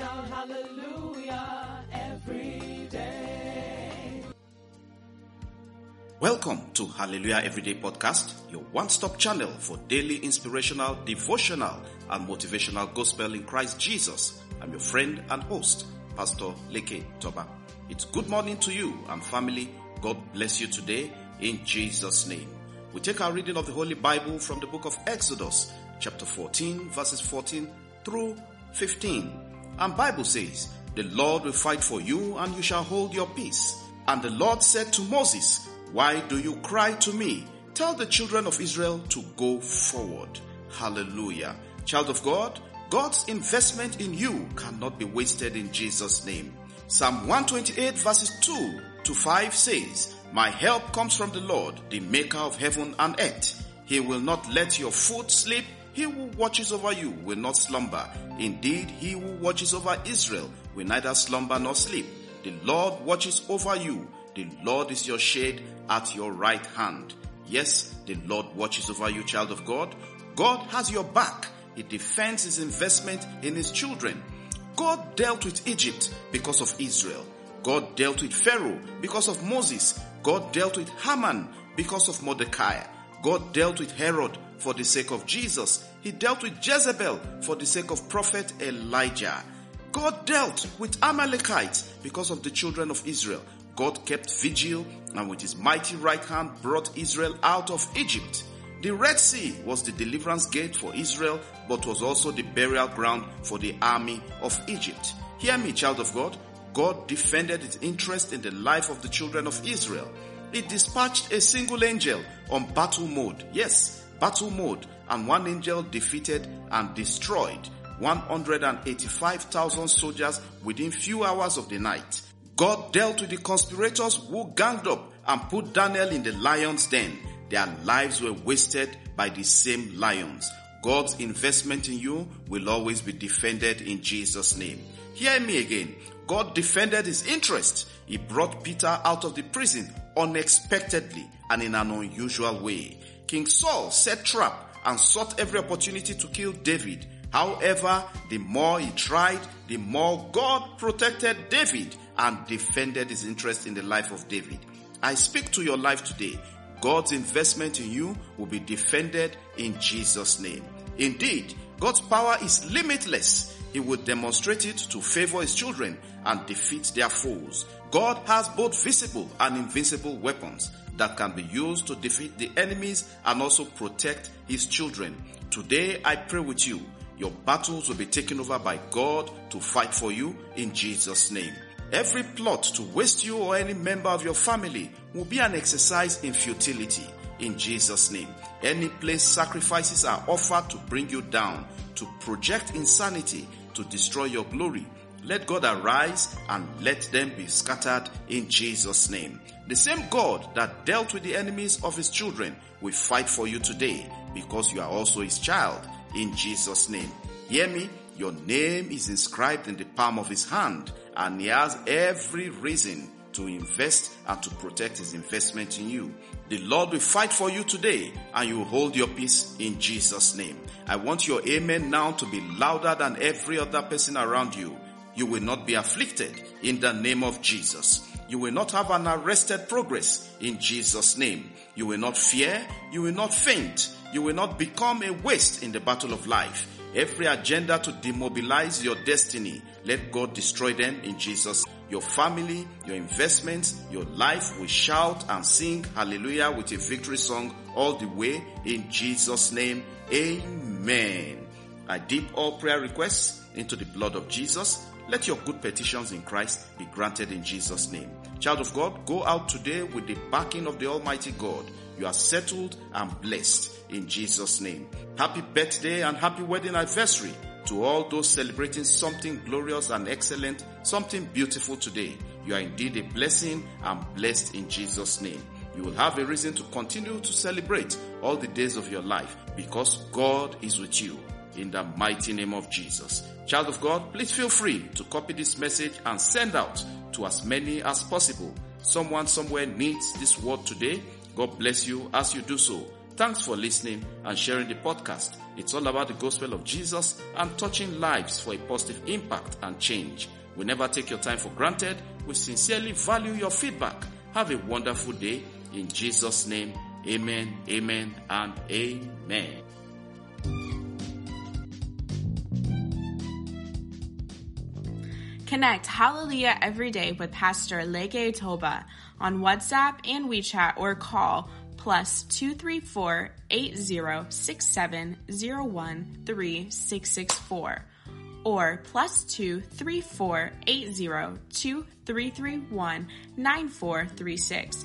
[0.00, 4.22] shout hallelujah every day.
[6.18, 13.34] Welcome to Hallelujah Everyday Podcast, your one-stop channel for daily inspirational, devotional, and motivational gospel
[13.34, 14.40] in Christ Jesus.
[14.62, 15.84] I'm your friend and host,
[16.16, 17.46] Pastor Leke Toba.
[17.90, 19.70] It's good morning to you and family.
[20.00, 22.48] God bless you today in Jesus' name.
[22.94, 26.88] We take our reading of the Holy Bible from the book of Exodus, chapter 14,
[26.88, 27.68] verses 14
[28.02, 28.36] through
[28.72, 29.49] 15.
[29.78, 33.76] And Bible says, The Lord will fight for you and you shall hold your peace.
[34.06, 37.46] And the Lord said to Moses, Why do you cry to me?
[37.74, 40.40] Tell the children of Israel to go forward.
[40.70, 41.56] Hallelujah.
[41.84, 42.60] Child of God,
[42.90, 46.52] God's investment in you cannot be wasted in Jesus' name.
[46.88, 52.38] Psalm 128 verses 2 to 5 says, My help comes from the Lord, the maker
[52.38, 53.66] of heaven and earth.
[53.86, 55.64] He will not let your foot slip.
[55.92, 58.08] He who watches over you will not slumber.
[58.38, 62.06] Indeed, he who watches over Israel will neither slumber nor sleep.
[62.42, 64.08] The Lord watches over you.
[64.34, 67.14] The Lord is your shade at your right hand.
[67.46, 69.94] Yes, the Lord watches over you, child of God.
[70.36, 71.48] God has your back.
[71.74, 74.22] He defends his investment in his children.
[74.76, 77.26] God dealt with Egypt because of Israel.
[77.62, 80.00] God dealt with Pharaoh because of Moses.
[80.22, 82.82] God dealt with Haman because of Mordecai.
[83.22, 85.84] God dealt with Herod for the sake of Jesus.
[86.02, 89.42] He dealt with Jezebel for the sake of prophet Elijah.
[89.92, 93.42] God dealt with Amalekites because of the children of Israel.
[93.74, 98.44] God kept vigil and with his mighty right hand brought Israel out of Egypt.
[98.82, 103.24] The Red Sea was the deliverance gate for Israel, but was also the burial ground
[103.42, 105.14] for the army of Egypt.
[105.38, 106.36] Hear me, child of God.
[106.72, 110.10] God defended its interest in the life of the children of Israel.
[110.52, 113.44] He dispatched a single angel on battle mode.
[113.52, 114.86] Yes, battle mode.
[115.08, 122.22] And one angel defeated and destroyed 185,000 soldiers within few hours of the night.
[122.56, 127.18] God dealt with the conspirators who ganged up and put Daniel in the lion's den.
[127.48, 130.50] Their lives were wasted by the same lions.
[130.82, 134.80] God's investment in you will always be defended in Jesus' name.
[135.14, 135.94] Hear me again.
[136.26, 137.88] God defended his interest.
[138.06, 142.98] He brought Peter out of the prison unexpectedly and in an unusual way.
[143.30, 147.06] King Saul set trap and sought every opportunity to kill David.
[147.32, 153.74] However, the more he tried, the more God protected David and defended his interest in
[153.74, 154.58] the life of David.
[155.00, 156.40] I speak to your life today.
[156.80, 160.64] God's investment in you will be defended in Jesus' name.
[160.98, 163.56] Indeed, God's power is limitless.
[163.72, 165.96] He will demonstrate it to favor his children
[166.26, 167.64] and defeat their foes.
[167.92, 173.08] God has both visible and invisible weapons that can be used to defeat the enemies
[173.24, 175.16] and also protect his children.
[175.50, 176.78] Today I pray with you.
[177.16, 181.52] Your battles will be taken over by God to fight for you in Jesus' name.
[181.90, 186.22] Every plot to waste you or any member of your family will be an exercise
[186.22, 187.06] in futility
[187.38, 188.28] in Jesus' name.
[188.62, 194.44] Any place sacrifices are offered to bring you down, to project insanity, to destroy your
[194.44, 194.86] glory.
[195.24, 199.40] Let God arise and let them be scattered in Jesus' name.
[199.68, 203.58] The same God that dealt with the enemies of his children will fight for you
[203.58, 205.86] today because you are also his child
[206.16, 207.10] in Jesus' name.
[207.48, 207.88] Hear me?
[208.16, 213.10] Your name is inscribed in the palm of his hand and he has every reason
[213.32, 216.14] to invest and to protect his investment in you.
[216.48, 220.34] The Lord will fight for you today and you will hold your peace in Jesus
[220.34, 220.58] name.
[220.86, 224.76] I want your amen now to be louder than every other person around you.
[225.14, 228.06] You will not be afflicted in the name of Jesus.
[228.28, 231.50] You will not have an arrested progress in Jesus name.
[231.74, 232.64] You will not fear.
[232.92, 233.94] You will not faint.
[234.12, 236.66] You will not become a waste in the battle of life.
[236.94, 241.64] Every agenda to demobilize your destiny, let God destroy them in Jesus.
[241.88, 247.54] Your family, your investments, your life will shout and sing hallelujah with a victory song
[247.76, 249.84] all the way in Jesus name.
[250.12, 251.46] Amen.
[251.88, 254.84] I dip all prayer requests into the blood of Jesus.
[255.10, 258.08] Let your good petitions in Christ be granted in Jesus name.
[258.38, 261.64] Child of God, go out today with the backing of the Almighty God.
[261.98, 264.88] You are settled and blessed in Jesus name.
[265.18, 267.32] Happy birthday and happy wedding anniversary
[267.64, 272.16] to all those celebrating something glorious and excellent, something beautiful today.
[272.46, 275.42] You are indeed a blessing and blessed in Jesus name.
[275.76, 279.36] You will have a reason to continue to celebrate all the days of your life
[279.56, 281.18] because God is with you
[281.60, 283.26] in the mighty name of Jesus.
[283.46, 287.44] Child of God, please feel free to copy this message and send out to as
[287.44, 288.54] many as possible.
[288.82, 291.02] Someone somewhere needs this word today.
[291.36, 292.86] God bless you as you do so.
[293.16, 295.36] Thanks for listening and sharing the podcast.
[295.56, 299.78] It's all about the gospel of Jesus and touching lives for a positive impact and
[299.78, 300.28] change.
[300.56, 301.96] We never take your time for granted.
[302.26, 304.04] We sincerely value your feedback.
[304.32, 305.42] Have a wonderful day.
[305.74, 306.72] In Jesus' name,
[307.06, 309.59] amen, amen, and amen.
[315.50, 318.86] Connect Hallelujah every day with Pastor Leke Toba
[319.20, 326.70] on WhatsApp and WeChat or call plus 234 8067 013
[328.44, 334.84] or plus 234 802331 9436.